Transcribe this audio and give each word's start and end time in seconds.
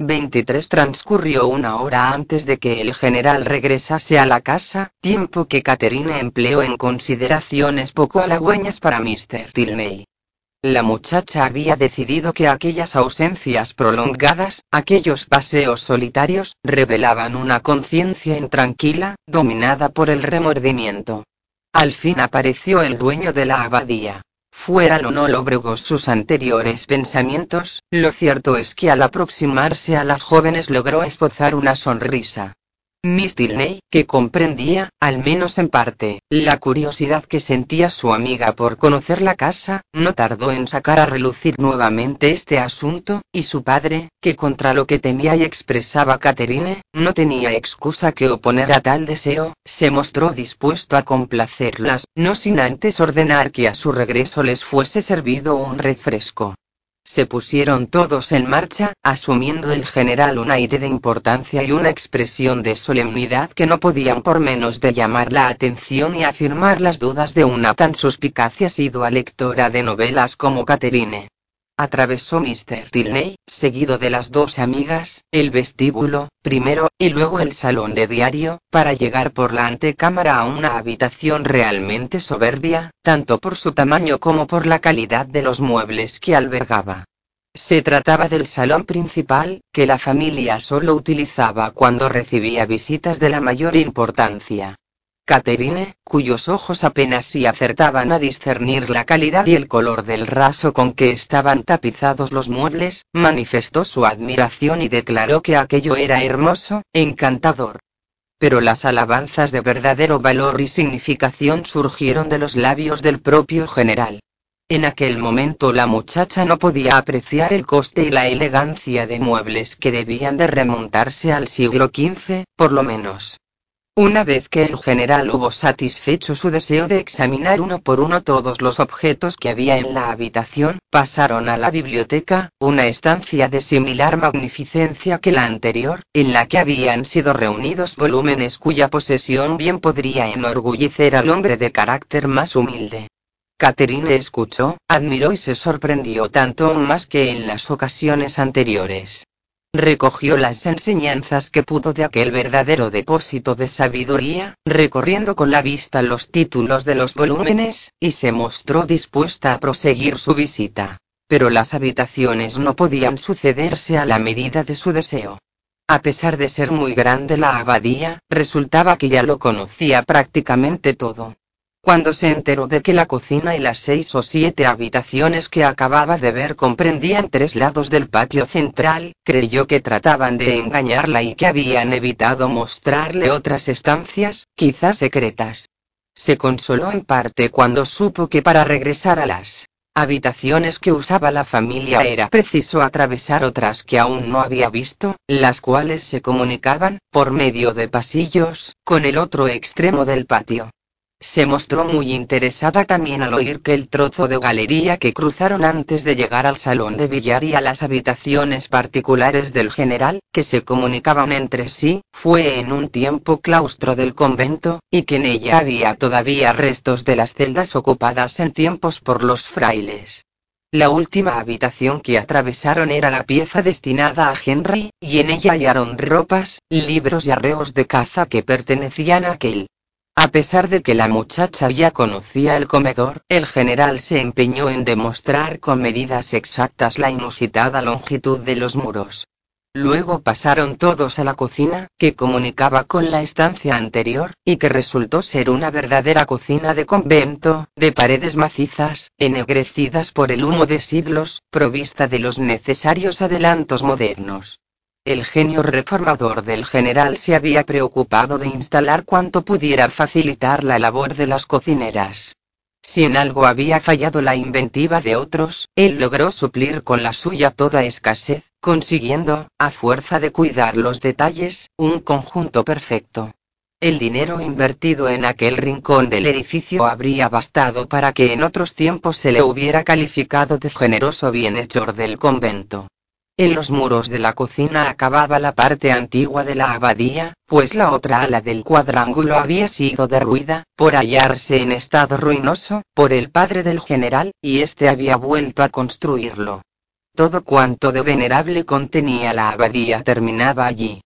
23 0.00 0.68
transcurrió 0.68 1.46
una 1.46 1.76
hora 1.76 2.10
antes 2.10 2.46
de 2.46 2.58
que 2.58 2.80
el 2.80 2.94
general 2.94 3.44
regresase 3.44 4.18
a 4.18 4.26
la 4.26 4.40
casa, 4.40 4.90
tiempo 5.00 5.46
que 5.46 5.62
Catherine 5.62 6.18
empleó 6.18 6.64
en 6.64 6.76
consideraciones 6.76 7.92
poco 7.92 8.18
halagüeñas 8.18 8.80
para 8.80 8.98
Mr. 8.98 9.52
Tilney. 9.52 10.04
La 10.62 10.82
muchacha 10.82 11.44
había 11.44 11.76
decidido 11.76 12.32
que 12.32 12.48
aquellas 12.48 12.96
ausencias 12.96 13.72
prolongadas, 13.72 14.64
aquellos 14.72 15.26
paseos 15.26 15.82
solitarios, 15.82 16.56
revelaban 16.64 17.36
una 17.36 17.60
conciencia 17.60 18.36
intranquila, 18.36 19.14
dominada 19.28 19.90
por 19.90 20.10
el 20.10 20.24
remordimiento. 20.24 21.22
Al 21.72 21.92
fin 21.92 22.18
apareció 22.18 22.82
el 22.82 22.98
dueño 22.98 23.32
de 23.32 23.46
la 23.46 23.62
abadía. 23.62 24.22
Fueran 24.56 25.04
o 25.04 25.10
no 25.10 25.28
lóbregos 25.28 25.82
sus 25.82 26.08
anteriores 26.08 26.86
pensamientos, 26.86 27.82
lo 27.90 28.10
cierto 28.12 28.56
es 28.56 28.74
que 28.74 28.90
al 28.90 29.02
aproximarse 29.02 29.98
a 29.98 30.04
las 30.04 30.22
jóvenes 30.22 30.70
logró 30.70 31.02
esbozar 31.02 31.54
una 31.54 31.76
sonrisa. 31.76 32.54
Miss 33.04 33.34
Tilney, 33.34 33.80
que 33.90 34.06
comprendía, 34.06 34.88
al 34.98 35.18
menos 35.22 35.58
en 35.58 35.68
parte, 35.68 36.20
la 36.30 36.56
curiosidad 36.56 37.22
que 37.22 37.38
sentía 37.38 37.90
su 37.90 38.14
amiga 38.14 38.52
por 38.52 38.78
conocer 38.78 39.20
la 39.20 39.34
casa, 39.34 39.82
no 39.92 40.14
tardó 40.14 40.52
en 40.52 40.66
sacar 40.66 40.98
a 40.98 41.04
relucir 41.04 41.54
nuevamente 41.58 42.30
este 42.30 42.58
asunto, 42.58 43.20
y 43.30 43.42
su 43.42 43.62
padre, 43.62 44.08
que 44.22 44.36
contra 44.36 44.72
lo 44.72 44.86
que 44.86 44.98
temía 44.98 45.36
y 45.36 45.42
expresaba 45.42 46.18
Catherine, 46.18 46.80
no 46.94 47.12
tenía 47.12 47.52
excusa 47.52 48.12
que 48.12 48.30
oponer 48.30 48.72
a 48.72 48.80
tal 48.80 49.04
deseo, 49.04 49.52
se 49.66 49.90
mostró 49.90 50.30
dispuesto 50.30 50.96
a 50.96 51.02
complacerlas, 51.02 52.06
no 52.14 52.34
sin 52.34 52.58
antes 52.58 53.00
ordenar 53.00 53.50
que 53.50 53.68
a 53.68 53.74
su 53.74 53.92
regreso 53.92 54.42
les 54.42 54.64
fuese 54.64 55.02
servido 55.02 55.56
un 55.56 55.76
refresco. 55.76 56.54
Se 57.06 57.26
pusieron 57.26 57.86
todos 57.86 58.32
en 58.32 58.48
marcha, 58.48 58.94
asumiendo 59.02 59.70
el 59.70 59.84
general 59.84 60.38
un 60.38 60.50
aire 60.50 60.78
de 60.78 60.86
importancia 60.86 61.62
y 61.62 61.70
una 61.70 61.90
expresión 61.90 62.62
de 62.62 62.76
solemnidad 62.76 63.50
que 63.50 63.66
no 63.66 63.78
podían 63.78 64.22
por 64.22 64.40
menos 64.40 64.80
de 64.80 64.94
llamar 64.94 65.30
la 65.30 65.48
atención 65.48 66.16
y 66.16 66.24
afirmar 66.24 66.80
las 66.80 66.98
dudas 66.98 67.34
de 67.34 67.44
una 67.44 67.74
tan 67.74 67.94
suspicaz 67.94 68.60
y 68.62 68.64
asidua 68.64 69.10
lectora 69.10 69.68
de 69.68 69.82
novelas 69.82 70.34
como 70.34 70.64
Catherine. 70.64 71.28
Atravesó 71.76 72.38
Mr. 72.38 72.88
Tilney, 72.92 73.34
seguido 73.48 73.98
de 73.98 74.08
las 74.08 74.30
dos 74.30 74.60
amigas, 74.60 75.24
el 75.32 75.50
vestíbulo, 75.50 76.28
primero, 76.40 76.88
y 76.98 77.08
luego 77.08 77.40
el 77.40 77.52
salón 77.52 77.96
de 77.96 78.06
diario, 78.06 78.60
para 78.70 78.92
llegar 78.92 79.32
por 79.32 79.52
la 79.52 79.66
antecámara 79.66 80.36
a 80.36 80.44
una 80.44 80.78
habitación 80.78 81.44
realmente 81.44 82.20
soberbia, 82.20 82.92
tanto 83.02 83.38
por 83.38 83.56
su 83.56 83.72
tamaño 83.72 84.20
como 84.20 84.46
por 84.46 84.66
la 84.66 84.78
calidad 84.78 85.26
de 85.26 85.42
los 85.42 85.60
muebles 85.60 86.20
que 86.20 86.36
albergaba. 86.36 87.06
Se 87.54 87.82
trataba 87.82 88.28
del 88.28 88.46
salón 88.46 88.84
principal, 88.84 89.60
que 89.72 89.86
la 89.86 89.98
familia 89.98 90.60
solo 90.60 90.94
utilizaba 90.94 91.72
cuando 91.72 92.08
recibía 92.08 92.66
visitas 92.66 93.18
de 93.18 93.30
la 93.30 93.40
mayor 93.40 93.74
importancia. 93.74 94.76
Catherine, 95.26 95.96
cuyos 96.04 96.48
ojos 96.50 96.84
apenas 96.84 97.24
si 97.24 97.46
acertaban 97.46 98.12
a 98.12 98.18
discernir 98.18 98.90
la 98.90 99.04
calidad 99.04 99.46
y 99.46 99.54
el 99.54 99.68
color 99.68 100.04
del 100.04 100.26
raso 100.26 100.74
con 100.74 100.92
que 100.92 101.12
estaban 101.12 101.62
tapizados 101.62 102.30
los 102.30 102.50
muebles, 102.50 103.06
manifestó 103.14 103.86
su 103.86 104.04
admiración 104.04 104.82
y 104.82 104.88
declaró 104.88 105.40
que 105.40 105.56
aquello 105.56 105.96
era 105.96 106.22
hermoso, 106.22 106.82
encantador. 106.92 107.80
Pero 108.38 108.60
las 108.60 108.84
alabanzas 108.84 109.50
de 109.50 109.62
verdadero 109.62 110.20
valor 110.20 110.60
y 110.60 110.68
significación 110.68 111.64
surgieron 111.64 112.28
de 112.28 112.38
los 112.38 112.54
labios 112.54 113.00
del 113.00 113.22
propio 113.22 113.66
general. 113.66 114.20
En 114.68 114.84
aquel 114.84 115.16
momento 115.16 115.72
la 115.72 115.86
muchacha 115.86 116.44
no 116.44 116.58
podía 116.58 116.98
apreciar 116.98 117.54
el 117.54 117.64
coste 117.64 118.02
y 118.02 118.10
la 118.10 118.28
elegancia 118.28 119.06
de 119.06 119.20
muebles 119.20 119.76
que 119.76 119.90
debían 119.90 120.36
de 120.36 120.48
remontarse 120.48 121.32
al 121.32 121.48
siglo 121.48 121.86
XV, 121.86 122.44
por 122.56 122.72
lo 122.72 122.82
menos. 122.82 123.38
Una 123.96 124.24
vez 124.24 124.48
que 124.48 124.64
el 124.64 124.76
general 124.76 125.30
hubo 125.30 125.52
satisfecho 125.52 126.34
su 126.34 126.50
deseo 126.50 126.88
de 126.88 126.98
examinar 126.98 127.60
uno 127.60 127.78
por 127.78 128.00
uno 128.00 128.24
todos 128.24 128.60
los 128.60 128.80
objetos 128.80 129.36
que 129.36 129.50
había 129.50 129.78
en 129.78 129.94
la 129.94 130.10
habitación, 130.10 130.80
pasaron 130.90 131.48
a 131.48 131.56
la 131.56 131.70
biblioteca, 131.70 132.50
una 132.58 132.88
estancia 132.88 133.48
de 133.48 133.60
similar 133.60 134.16
magnificencia 134.16 135.18
que 135.18 135.30
la 135.30 135.44
anterior, 135.44 136.02
en 136.12 136.32
la 136.32 136.46
que 136.46 136.58
habían 136.58 137.04
sido 137.04 137.34
reunidos 137.34 137.94
volúmenes 137.94 138.58
cuya 138.58 138.90
posesión 138.90 139.58
bien 139.58 139.78
podría 139.78 140.28
enorgullecer 140.28 141.14
al 141.14 141.30
hombre 141.30 141.56
de 141.56 141.70
carácter 141.70 142.26
más 142.26 142.56
humilde. 142.56 143.06
Catherine 143.58 144.12
escuchó, 144.16 144.76
admiró 144.88 145.30
y 145.30 145.36
se 145.36 145.54
sorprendió 145.54 146.28
tanto 146.32 146.74
más 146.74 147.06
que 147.06 147.30
en 147.30 147.46
las 147.46 147.70
ocasiones 147.70 148.40
anteriores 148.40 149.24
recogió 149.74 150.36
las 150.36 150.64
enseñanzas 150.66 151.50
que 151.50 151.64
pudo 151.64 151.92
de 151.92 152.04
aquel 152.04 152.30
verdadero 152.30 152.90
depósito 152.90 153.56
de 153.56 153.66
sabiduría, 153.66 154.54
recorriendo 154.64 155.34
con 155.34 155.50
la 155.50 155.62
vista 155.62 156.00
los 156.00 156.30
títulos 156.30 156.84
de 156.84 156.94
los 156.94 157.14
volúmenes, 157.14 157.92
y 157.98 158.12
se 158.12 158.30
mostró 158.30 158.86
dispuesta 158.86 159.52
a 159.52 159.58
proseguir 159.58 160.16
su 160.16 160.34
visita. 160.34 160.98
Pero 161.26 161.50
las 161.50 161.74
habitaciones 161.74 162.56
no 162.56 162.76
podían 162.76 163.18
sucederse 163.18 163.98
a 163.98 164.06
la 164.06 164.20
medida 164.20 164.62
de 164.62 164.76
su 164.76 164.92
deseo. 164.92 165.40
A 165.88 166.00
pesar 166.00 166.36
de 166.36 166.48
ser 166.48 166.70
muy 166.70 166.94
grande 166.94 167.36
la 167.36 167.58
abadía, 167.58 168.20
resultaba 168.30 168.96
que 168.96 169.08
ya 169.08 169.22
lo 169.22 169.38
conocía 169.38 170.02
prácticamente 170.02 170.94
todo. 170.94 171.34
Cuando 171.84 172.14
se 172.14 172.30
enteró 172.30 172.66
de 172.66 172.80
que 172.80 172.94
la 172.94 173.04
cocina 173.04 173.54
y 173.56 173.58
las 173.58 173.78
seis 173.78 174.14
o 174.14 174.22
siete 174.22 174.64
habitaciones 174.64 175.50
que 175.50 175.64
acababa 175.64 176.16
de 176.16 176.32
ver 176.32 176.56
comprendían 176.56 177.28
tres 177.28 177.56
lados 177.56 177.90
del 177.90 178.08
patio 178.08 178.46
central, 178.46 179.12
creyó 179.22 179.66
que 179.66 179.80
trataban 179.80 180.38
de 180.38 180.60
engañarla 180.60 181.22
y 181.22 181.34
que 181.34 181.46
habían 181.46 181.92
evitado 181.92 182.48
mostrarle 182.48 183.30
otras 183.30 183.68
estancias, 183.68 184.46
quizás 184.54 184.96
secretas. 184.96 185.68
Se 186.14 186.38
consoló 186.38 186.90
en 186.90 187.02
parte 187.02 187.50
cuando 187.50 187.84
supo 187.84 188.28
que 188.28 188.40
para 188.40 188.64
regresar 188.64 189.20
a 189.20 189.26
las 189.26 189.66
habitaciones 189.94 190.78
que 190.78 190.90
usaba 190.90 191.30
la 191.30 191.44
familia 191.44 192.00
era 192.04 192.30
preciso 192.30 192.80
atravesar 192.80 193.44
otras 193.44 193.82
que 193.82 193.98
aún 193.98 194.30
no 194.30 194.40
había 194.40 194.70
visto, 194.70 195.16
las 195.26 195.60
cuales 195.60 196.02
se 196.02 196.22
comunicaban, 196.22 196.98
por 197.10 197.30
medio 197.30 197.74
de 197.74 197.88
pasillos, 197.88 198.74
con 198.84 199.04
el 199.04 199.18
otro 199.18 199.48
extremo 199.48 200.06
del 200.06 200.24
patio. 200.24 200.70
Se 201.20 201.46
mostró 201.46 201.84
muy 201.84 202.12
interesada 202.12 202.84
también 202.84 203.22
al 203.22 203.32
oír 203.34 203.62
que 203.62 203.72
el 203.72 203.88
trozo 203.88 204.28
de 204.28 204.38
galería 204.38 204.98
que 204.98 205.14
cruzaron 205.14 205.64
antes 205.64 206.04
de 206.04 206.16
llegar 206.16 206.46
al 206.46 206.58
salón 206.58 206.96
de 206.96 207.06
billar 207.06 207.44
y 207.44 207.54
a 207.54 207.60
las 207.60 207.82
habitaciones 207.82 208.68
particulares 208.68 209.52
del 209.52 209.72
general, 209.72 210.20
que 210.32 210.44
se 210.44 210.64
comunicaban 210.64 211.32
entre 211.32 211.68
sí, 211.68 212.02
fue 212.12 212.60
en 212.60 212.72
un 212.72 212.88
tiempo 212.88 213.40
claustro 213.40 213.96
del 213.96 214.14
convento, 214.14 214.80
y 214.90 215.04
que 215.04 215.16
en 215.16 215.24
ella 215.24 215.58
había 215.58 215.94
todavía 215.94 216.52
restos 216.52 217.04
de 217.04 217.16
las 217.16 217.32
celdas 217.32 217.74
ocupadas 217.74 218.38
en 218.38 218.52
tiempos 218.52 219.00
por 219.00 219.22
los 219.22 219.46
frailes. 219.46 220.26
La 220.72 220.90
última 220.90 221.38
habitación 221.38 222.00
que 222.00 222.18
atravesaron 222.18 222.90
era 222.90 223.10
la 223.10 223.24
pieza 223.24 223.62
destinada 223.62 224.28
a 224.28 224.34
Henry, 224.44 224.90
y 225.00 225.20
en 225.20 225.30
ella 225.30 225.52
hallaron 225.52 225.96
ropas, 225.96 226.58
libros 226.68 227.26
y 227.26 227.30
arreos 227.30 227.72
de 227.74 227.86
caza 227.86 228.26
que 228.26 228.42
pertenecían 228.42 229.24
a 229.24 229.32
aquel. 229.32 229.68
A 230.16 230.28
pesar 230.28 230.68
de 230.68 230.80
que 230.80 230.94
la 230.94 231.08
muchacha 231.08 231.68
ya 231.70 231.90
conocía 231.90 232.56
el 232.56 232.68
comedor, 232.68 233.22
el 233.28 233.46
general 233.46 233.98
se 233.98 234.20
empeñó 234.20 234.70
en 234.70 234.84
demostrar 234.84 235.58
con 235.58 235.82
medidas 235.82 236.34
exactas 236.34 237.00
la 237.00 237.10
inusitada 237.10 237.82
longitud 237.82 238.38
de 238.38 238.54
los 238.54 238.76
muros. 238.76 239.26
Luego 239.74 240.20
pasaron 240.20 240.76
todos 240.76 241.18
a 241.18 241.24
la 241.24 241.34
cocina, 241.34 241.88
que 241.98 242.14
comunicaba 242.14 242.84
con 242.84 243.10
la 243.10 243.22
estancia 243.22 243.74
anterior, 243.74 244.34
y 244.44 244.56
que 244.56 244.68
resultó 244.68 245.20
ser 245.20 245.50
una 245.50 245.72
verdadera 245.72 246.26
cocina 246.26 246.74
de 246.74 246.86
convento, 246.86 247.66
de 247.74 247.90
paredes 247.90 248.36
macizas, 248.36 249.10
ennegrecidas 249.18 250.12
por 250.12 250.30
el 250.30 250.44
humo 250.44 250.66
de 250.66 250.80
siglos, 250.80 251.42
provista 251.50 252.06
de 252.06 252.20
los 252.20 252.38
necesarios 252.38 253.20
adelantos 253.20 253.82
modernos. 253.82 254.60
El 255.06 255.26
genio 255.26 255.62
reformador 255.62 256.44
del 256.44 256.64
general 256.64 257.18
se 257.18 257.34
había 257.34 257.64
preocupado 257.64 258.38
de 258.38 258.46
instalar 258.46 259.04
cuanto 259.04 259.44
pudiera 259.44 259.90
facilitar 259.90 260.64
la 260.64 260.78
labor 260.78 261.14
de 261.14 261.26
las 261.26 261.44
cocineras. 261.44 262.36
Si 262.80 263.04
en 263.04 263.18
algo 263.18 263.44
había 263.44 263.80
fallado 263.80 264.22
la 264.22 264.34
inventiva 264.34 265.02
de 265.02 265.16
otros, 265.16 265.68
él 265.76 265.98
logró 265.98 266.30
suplir 266.30 266.82
con 266.84 267.02
la 267.02 267.12
suya 267.12 267.50
toda 267.50 267.84
escasez, 267.84 268.44
consiguiendo, 268.60 269.48
a 269.58 269.70
fuerza 269.70 270.20
de 270.20 270.32
cuidar 270.32 270.78
los 270.78 271.02
detalles, 271.02 271.68
un 271.76 272.00
conjunto 272.00 272.64
perfecto. 272.64 273.34
El 273.80 273.98
dinero 273.98 274.40
invertido 274.40 275.10
en 275.10 275.26
aquel 275.26 275.58
rincón 275.58 276.08
del 276.08 276.24
edificio 276.24 276.86
habría 276.86 277.28
bastado 277.28 277.88
para 277.90 278.14
que 278.14 278.32
en 278.32 278.42
otros 278.42 278.74
tiempos 278.74 279.18
se 279.18 279.32
le 279.32 279.42
hubiera 279.42 279.84
calificado 279.84 280.56
de 280.56 280.70
generoso 280.70 281.30
bienhechor 281.30 281.92
del 281.92 282.16
convento. 282.16 282.88
En 283.36 283.56
los 283.56 283.72
muros 283.72 284.10
de 284.10 284.20
la 284.20 284.32
cocina 284.32 284.88
acababa 284.88 285.40
la 285.40 285.56
parte 285.56 285.90
antigua 285.90 286.44
de 286.44 286.54
la 286.54 286.72
abadía, 286.72 287.34
pues 287.46 287.74
la 287.74 287.90
otra 287.90 288.20
ala 288.20 288.40
del 288.40 288.62
cuadrángulo 288.62 289.36
había 289.36 289.66
sido 289.66 290.06
derruida, 290.06 290.62
por 290.76 290.94
hallarse 290.94 291.60
en 291.60 291.72
estado 291.72 292.16
ruinoso, 292.16 292.82
por 292.94 293.12
el 293.12 293.32
padre 293.32 293.64
del 293.64 293.80
general, 293.80 294.30
y 294.40 294.60
éste 294.60 294.88
había 294.88 295.16
vuelto 295.16 295.64
a 295.64 295.68
construirlo. 295.68 296.62
todo 297.16 297.42
cuanto 297.44 297.90
de 297.90 298.02
venerable 298.02 298.64
contenía 298.64 299.32
la 299.32 299.50
abadía 299.50 300.04
terminaba 300.04 300.66
allí. 300.66 301.00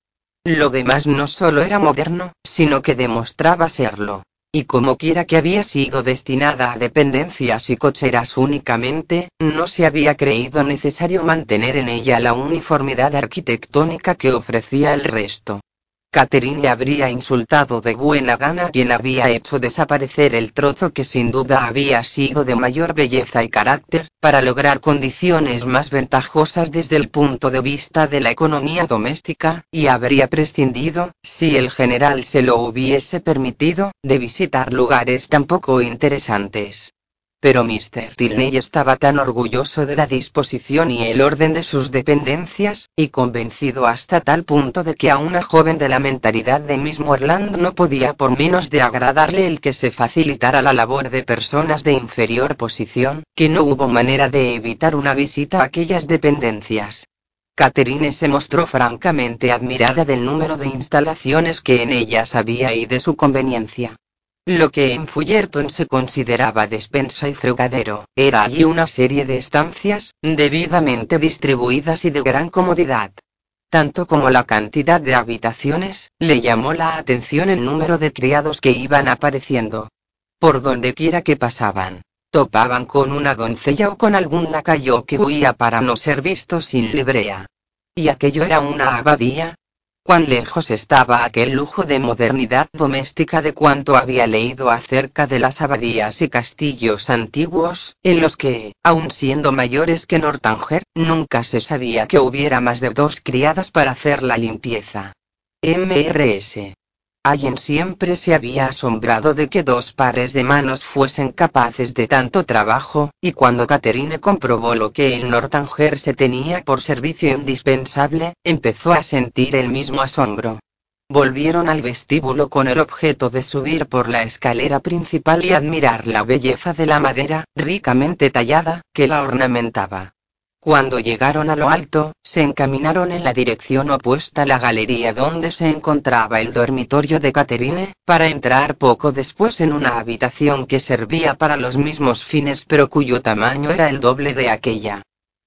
Lo 0.45 0.69
demás 0.69 1.07
no 1.07 1.27
solo 1.27 1.63
era 1.63 1.79
moderno, 1.79 2.33
sino 2.45 2.83
que 2.83 2.95
demostraba 2.95 3.69
serlo. 3.69 4.23
Y 4.51 4.65
como 4.65 4.97
quiera 4.97 5.27
que 5.27 5.37
había 5.37 5.63
sido 5.63 6.03
destinada 6.03 6.73
a 6.73 6.79
dependencias 6.79 7.69
y 7.69 7.77
cocheras 7.77 8.39
únicamente, 8.39 9.29
no 9.39 9.67
se 9.67 9.85
había 9.85 10.17
creído 10.17 10.65
necesario 10.65 11.23
mantener 11.23 11.77
en 11.77 11.91
ella 11.91 12.19
la 12.19 12.33
uniformidad 12.33 13.15
arquitectónica 13.15 14.15
que 14.15 14.33
ofrecía 14.33 14.95
el 14.95 15.05
resto. 15.05 15.61
Catherine 16.11 16.67
habría 16.69 17.11
insultado 17.11 17.83
de 17.83 17.95
buena 17.95 18.39
gana 18.39 18.67
a 18.67 18.71
quien 18.71 18.93
había 18.93 19.29
hecho 19.29 19.59
desaparecer 19.59 20.35
el 20.35 20.55
trozo 20.55 20.91
que 20.91 21.05
sin 21.05 21.31
duda 21.31 21.67
había 21.67 22.03
sido 22.03 22.45
de 22.45 22.57
mayor 22.57 22.95
belleza 22.95 23.45
y 23.45 23.51
carácter, 23.51 24.09
para 24.19 24.41
lograr 24.41 24.81
condiciones 24.81 25.67
más 25.67 25.91
ventajosas 25.91 26.73
desde 26.73 26.97
el 26.97 27.11
punto 27.11 27.51
de 27.51 27.61
vista 27.61 28.07
de 28.07 28.21
la 28.23 28.31
economía 28.31 28.87
doméstica, 28.87 29.65
y 29.71 29.89
habría 29.89 30.29
prescindido, 30.29 31.13
si 31.23 31.57
el 31.57 31.71
general 31.71 32.25
se 32.25 32.41
lo 32.41 32.57
hubiese 32.57 33.21
permitido, 33.21 33.93
de 34.03 34.19
visitar 34.19 34.73
lugares 34.73 35.29
tan 35.29 35.45
poco 35.45 35.83
interesantes. 35.83 36.95
Pero 37.41 37.63
Mr. 37.63 38.17
Tilney 38.17 38.57
estaba 38.57 38.97
tan 38.97 39.21
orgulloso 39.21 39.87
de 39.87 39.95
la 39.95 40.09
disposición 40.09 40.91
y 40.91 41.05
el 41.05 41.21
orden 41.21 41.53
de 41.53 41.63
sus 41.63 41.93
dependencias, 41.93 42.89
y 42.97 43.11
convencido 43.11 43.87
hasta 43.87 44.21
tal 44.21 44.43
punto 44.43 44.83
de 44.83 44.95
que 44.95 45.09
a 45.09 45.19
una 45.19 45.41
joven 45.41 45.79
de 45.79 45.89
la 45.89 46.01
mentalidad 46.01 46.61
de 46.61 46.77
Miss 46.79 46.99
Moreland 46.99 47.57
no 47.57 47.77
podía 47.77 48.15
por 48.15 48.37
menos 48.37 48.71
de 48.71 48.83
agradarle 48.83 49.47
el 49.47 49.61
que 49.61 49.73
se 49.73 49.93
facilitara 49.93 50.63
la 50.63 50.73
labor 50.73 51.11
de 51.11 51.23
personas 51.23 51.85
de 51.85 51.93
inferior 51.93 52.57
posición, 52.57 53.23
que 53.37 53.49
no 53.49 53.63
hubo 53.63 53.87
manera 53.87 54.29
de 54.29 54.57
evitar 54.57 54.97
una 54.97 55.15
visita 55.15 55.61
a 55.61 55.65
aquellas 55.65 56.09
dependencias. 56.09 57.07
Catherine 57.55 58.13
se 58.13 58.27
mostró 58.27 58.67
francamente 58.67 59.53
admirada 59.53 60.05
del 60.05 60.25
número 60.25 60.57
de 60.57 60.67
instalaciones 60.67 61.61
que 61.61 61.85
en 61.85 61.91
ellas 61.91 62.35
había 62.35 62.75
y 62.75 62.87
de 62.87 62.99
su 62.99 63.15
conveniencia. 63.15 63.97
Lo 64.49 64.71
que 64.71 64.95
en 64.95 65.07
Fullerton 65.07 65.69
se 65.69 65.87
consideraba 65.87 66.67
despensa 66.67 67.29
y 67.29 67.35
fregadero, 67.35 68.07
era 68.17 68.45
allí 68.45 68.65
una 68.65 68.87
serie 68.87 69.27
de 69.27 69.37
estancias, 69.37 70.15
debidamente 70.23 71.19
distribuidas 71.19 72.07
y 72.07 72.11
de 72.11 72.23
gran 72.23 72.49
comodidad. 72.49 73.13
Tanto 73.69 74.07
como 74.07 74.31
la 74.31 74.45
cantidad 74.45 75.03
de 75.03 75.15
habitaciones, 75.15 76.13
le 76.19 76.41
llamó 76.41 76.73
la 76.73 76.97
atención 76.97 77.51
el 77.51 77.63
número 77.63 77.99
de 77.99 78.11
criados 78.11 78.63
que 78.63 78.71
iban 78.71 79.09
apareciendo. 79.09 79.91
Por 80.39 80.63
donde 80.63 80.95
quiera 80.95 81.21
que 81.21 81.37
pasaban, 81.37 82.01
topaban 82.31 82.87
con 82.87 83.13
una 83.13 83.35
doncella 83.35 83.91
o 83.91 83.99
con 83.99 84.15
algún 84.15 84.51
lacayo 84.51 85.05
que 85.05 85.19
huía 85.19 85.53
para 85.53 85.83
no 85.83 85.95
ser 85.95 86.23
visto 86.23 86.63
sin 86.63 86.93
librea. 86.93 87.45
Y 87.95 88.09
aquello 88.09 88.45
era 88.45 88.61
una 88.61 88.97
abadía, 88.97 89.57
cuán 90.09 90.25
lejos 90.27 90.71
estaba 90.71 91.23
aquel 91.23 91.53
lujo 91.53 91.83
de 91.83 91.99
modernidad 91.99 92.69
doméstica 92.73 93.43
de 93.43 93.53
cuanto 93.53 93.95
había 93.95 94.27
leído 94.27 94.71
acerca 94.71 95.27
de 95.27 95.39
las 95.39 95.61
abadías 95.61 96.23
y 96.23 96.31
castillos 96.31 97.11
antiguos, 97.11 97.95
en 98.03 98.23
los 98.23 98.35
que, 98.35 98.73
aun 98.83 99.11
siendo 99.11 99.53
mayores 99.53 100.07
que 100.07 100.19
Nortanger, 100.19 100.83
nunca 100.95 101.45
se 101.45 101.61
sabía 101.61 102.07
que 102.07 102.19
hubiera 102.19 102.63
más 102.63 102.81
de 102.81 102.89
dos 102.89 103.21
criadas 103.21 103.71
para 103.71 103.91
hacer 103.91 104.23
la 104.23 104.39
limpieza. 104.39 105.13
MRS. 105.61 106.73
Allen 107.29 107.59
siempre 107.59 108.17
se 108.17 108.35
había 108.35 108.69
asombrado 108.69 109.35
de 109.35 109.51
que 109.51 109.63
dos 109.63 109.93
pares 109.93 110.33
de 110.33 110.45
manos 110.45 110.83
fuesen 110.83 111.31
capaces 111.31 111.93
de 111.93 112.09
tanto 112.09 112.45
trabajo, 112.45 113.11
y 113.21 113.33
cuando 113.33 113.67
Catherine 113.67 114.19
comprobó 114.19 114.75
lo 114.75 114.93
que 114.93 115.15
el 115.15 115.29
Nortanger 115.29 115.99
se 115.99 116.15
tenía 116.15 116.65
por 116.65 116.81
servicio 116.81 117.29
indispensable, 117.29 118.33
empezó 118.45 118.93
a 118.93 119.03
sentir 119.03 119.57
el 119.57 119.69
mismo 119.69 120.01
asombro. 120.01 120.59
Volvieron 121.11 121.69
al 121.69 121.83
vestíbulo 121.83 122.49
con 122.49 122.67
el 122.67 122.81
objeto 122.81 123.29
de 123.29 123.43
subir 123.43 123.89
por 123.89 124.09
la 124.09 124.23
escalera 124.23 124.81
principal 124.81 125.45
y 125.45 125.53
admirar 125.53 126.07
la 126.07 126.23
belleza 126.23 126.73
de 126.73 126.87
la 126.87 126.99
madera, 126.99 127.45
ricamente 127.55 128.31
tallada, 128.31 128.81
que 128.95 129.07
la 129.07 129.23
ornamentaba. 129.23 130.15
Cuando 130.61 130.99
llegaron 130.99 131.51
a 131.51 131.57
lo 131.57 131.69
alto, 131.69 132.15
se 132.23 132.43
encaminaron 132.43 133.13
en 133.13 133.23
la 133.23 133.33
dirección 133.33 133.91
opuesta 133.91 134.43
a 134.43 134.47
la 134.47 134.59
galería 134.59 135.13
donde 135.13 135.53
se 135.53 135.69
encontraba 135.69 136.41
el 136.41 136.53
dormitorio 136.53 137.21
de 137.21 137.33
Catherine, 137.33 137.95
para 138.05 138.27
entrar 138.27 138.77
poco 138.77 139.13
después 139.13 139.61
en 139.61 139.73
una 139.73 140.01
habitación 140.01 140.67
que 140.67 140.81
servía 140.81 141.35
para 141.35 141.57
los 141.57 141.77
mismos 141.77 142.25
fines 142.25 142.65
pero 142.65 142.89
cuyo 142.89 143.23
tamaño 143.23 143.71
era 143.71 143.89
el 143.89 144.01
doble 144.01 144.35
de 144.35 144.51
aquella. 144.51 145.03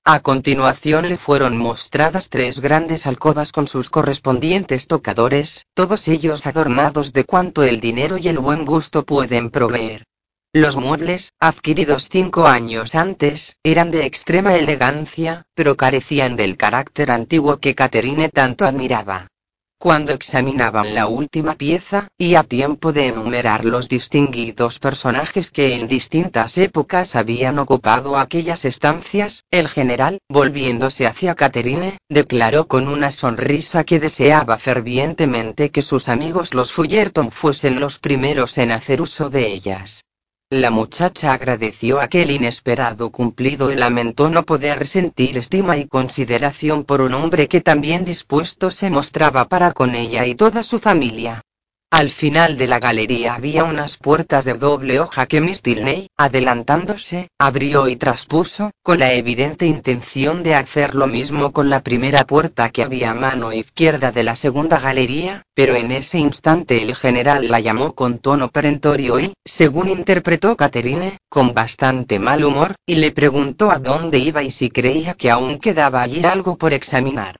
A 0.06 0.22
continuación 0.22 1.10
le 1.10 1.18
fueron 1.18 1.58
mostradas 1.58 2.30
tres 2.30 2.62
grandes 2.62 3.06
alcobas 3.06 3.52
con 3.52 3.68
sus 3.68 3.90
correspondientes 3.90 4.88
tocadores, 4.88 5.68
todos 5.76 6.08
ellos 6.08 6.48
adornados 6.48 7.12
de 7.12 7.26
cuanto 7.26 7.64
el 7.64 7.82
dinero 7.82 8.18
y 8.18 8.30
el 8.30 8.40
buen 8.40 8.64
gusto 8.64 9.04
pueden 9.04 9.52
proveer. 9.52 10.06
Los 10.54 10.76
muebles, 10.76 11.32
adquiridos 11.40 12.10
cinco 12.12 12.46
años 12.46 12.94
antes, 12.94 13.56
eran 13.64 13.90
de 13.90 14.06
extrema 14.06 14.54
elegancia, 14.56 15.46
pero 15.56 15.78
carecían 15.78 16.36
del 16.36 16.58
carácter 16.58 17.10
antiguo 17.10 17.62
que 17.62 17.74
Catherine 17.74 18.28
tanto 18.28 18.66
admiraba. 18.66 19.28
Cuando 19.78 20.12
examinaban 20.12 20.94
la 20.94 21.08
última 21.08 21.56
pieza, 21.56 22.10
y 22.18 22.36
a 22.36 22.44
tiempo 22.44 22.92
de 22.92 23.08
enumerar 23.08 23.64
los 23.64 23.88
distinguidos 23.88 24.80
personajes 24.80 25.52
que 25.52 25.76
en 25.76 25.88
distintas 25.88 26.58
épocas 26.58 27.16
habían 27.16 27.58
ocupado 27.58 28.18
aquellas 28.18 28.66
estancias, 28.66 29.46
el 29.52 29.70
general, 29.70 30.20
volviéndose 30.28 31.08
hacia 31.08 31.34
Catherine, 31.34 31.98
declaró 32.10 32.68
con 32.68 32.90
una 32.90 33.10
sonrisa 33.10 33.86
que 33.86 34.02
deseaba 34.02 34.58
fervientemente 34.58 35.72
que 35.72 35.82
sus 35.82 36.10
amigos 36.10 36.54
los 36.54 36.74
Fullerton 36.74 37.32
fuesen 37.32 37.80
los 37.80 38.00
primeros 38.00 38.58
en 38.58 38.72
hacer 38.72 39.02
uso 39.02 39.30
de 39.30 39.48
ellas. 39.48 40.04
La 40.52 40.70
muchacha 40.70 41.32
agradeció 41.32 42.02
aquel 42.02 42.30
inesperado 42.30 43.10
cumplido 43.10 43.72
y 43.72 43.76
lamentó 43.76 44.30
no 44.30 44.44
poder 44.44 44.86
sentir 44.86 45.38
estima 45.38 45.78
y 45.78 45.88
consideración 45.88 46.84
por 46.84 47.00
un 47.00 47.14
hombre 47.14 47.48
que 47.48 47.62
tan 47.62 47.80
bien 47.80 48.04
dispuesto 48.04 48.70
se 48.70 48.90
mostraba 48.90 49.48
para 49.48 49.72
con 49.72 49.96
ella 49.96 50.26
y 50.26 50.36
toda 50.36 50.62
su 50.62 50.80
familia. 50.80 51.42
Al 51.92 52.10
final 52.10 52.58
de 52.58 52.68
la 52.68 52.80
galería 52.80 53.34
había 53.34 53.66
unas 53.66 53.98
puertas 53.98 54.46
de 54.46 54.54
doble 54.54 55.02
hoja 55.02 55.26
que 55.26 55.42
Miss 55.42 55.62
Tilney, 55.62 56.08
adelantándose, 56.16 57.28
abrió 57.38 57.90
y 57.90 57.98
traspuso, 57.98 58.72
con 58.82 59.00
la 59.00 59.12
evidente 59.12 59.66
intención 59.66 60.42
de 60.42 60.56
hacer 60.56 60.96
lo 60.96 61.08
mismo 61.08 61.52
con 61.52 61.70
la 61.70 61.82
primera 61.82 62.24
puerta 62.24 62.70
que 62.70 62.84
había 62.84 63.12
a 63.12 63.14
mano 63.14 63.52
izquierda 63.52 64.14
de 64.14 64.24
la 64.24 64.38
segunda 64.38 64.80
galería, 64.80 65.44
pero 65.54 65.76
en 65.76 65.92
ese 65.92 66.18
instante 66.18 66.82
el 66.82 66.96
general 66.96 67.50
la 67.50 67.60
llamó 67.60 67.94
con 67.94 68.20
tono 68.20 68.48
perentorio 68.48 69.20
y, 69.20 69.34
según 69.44 69.90
interpretó 69.90 70.56
Catherine, 70.56 71.18
con 71.28 71.54
bastante 71.54 72.20
mal 72.20 72.46
humor, 72.46 72.76
y 72.86 72.96
le 72.96 73.12
preguntó 73.12 73.70
a 73.70 73.80
dónde 73.80 74.18
iba 74.18 74.44
y 74.44 74.52
si 74.52 74.70
creía 74.70 75.16
que 75.16 75.30
aún 75.30 75.60
quedaba 75.60 76.02
allí 76.02 76.24
algo 76.24 76.58
por 76.58 76.74
examinar. 76.74 77.36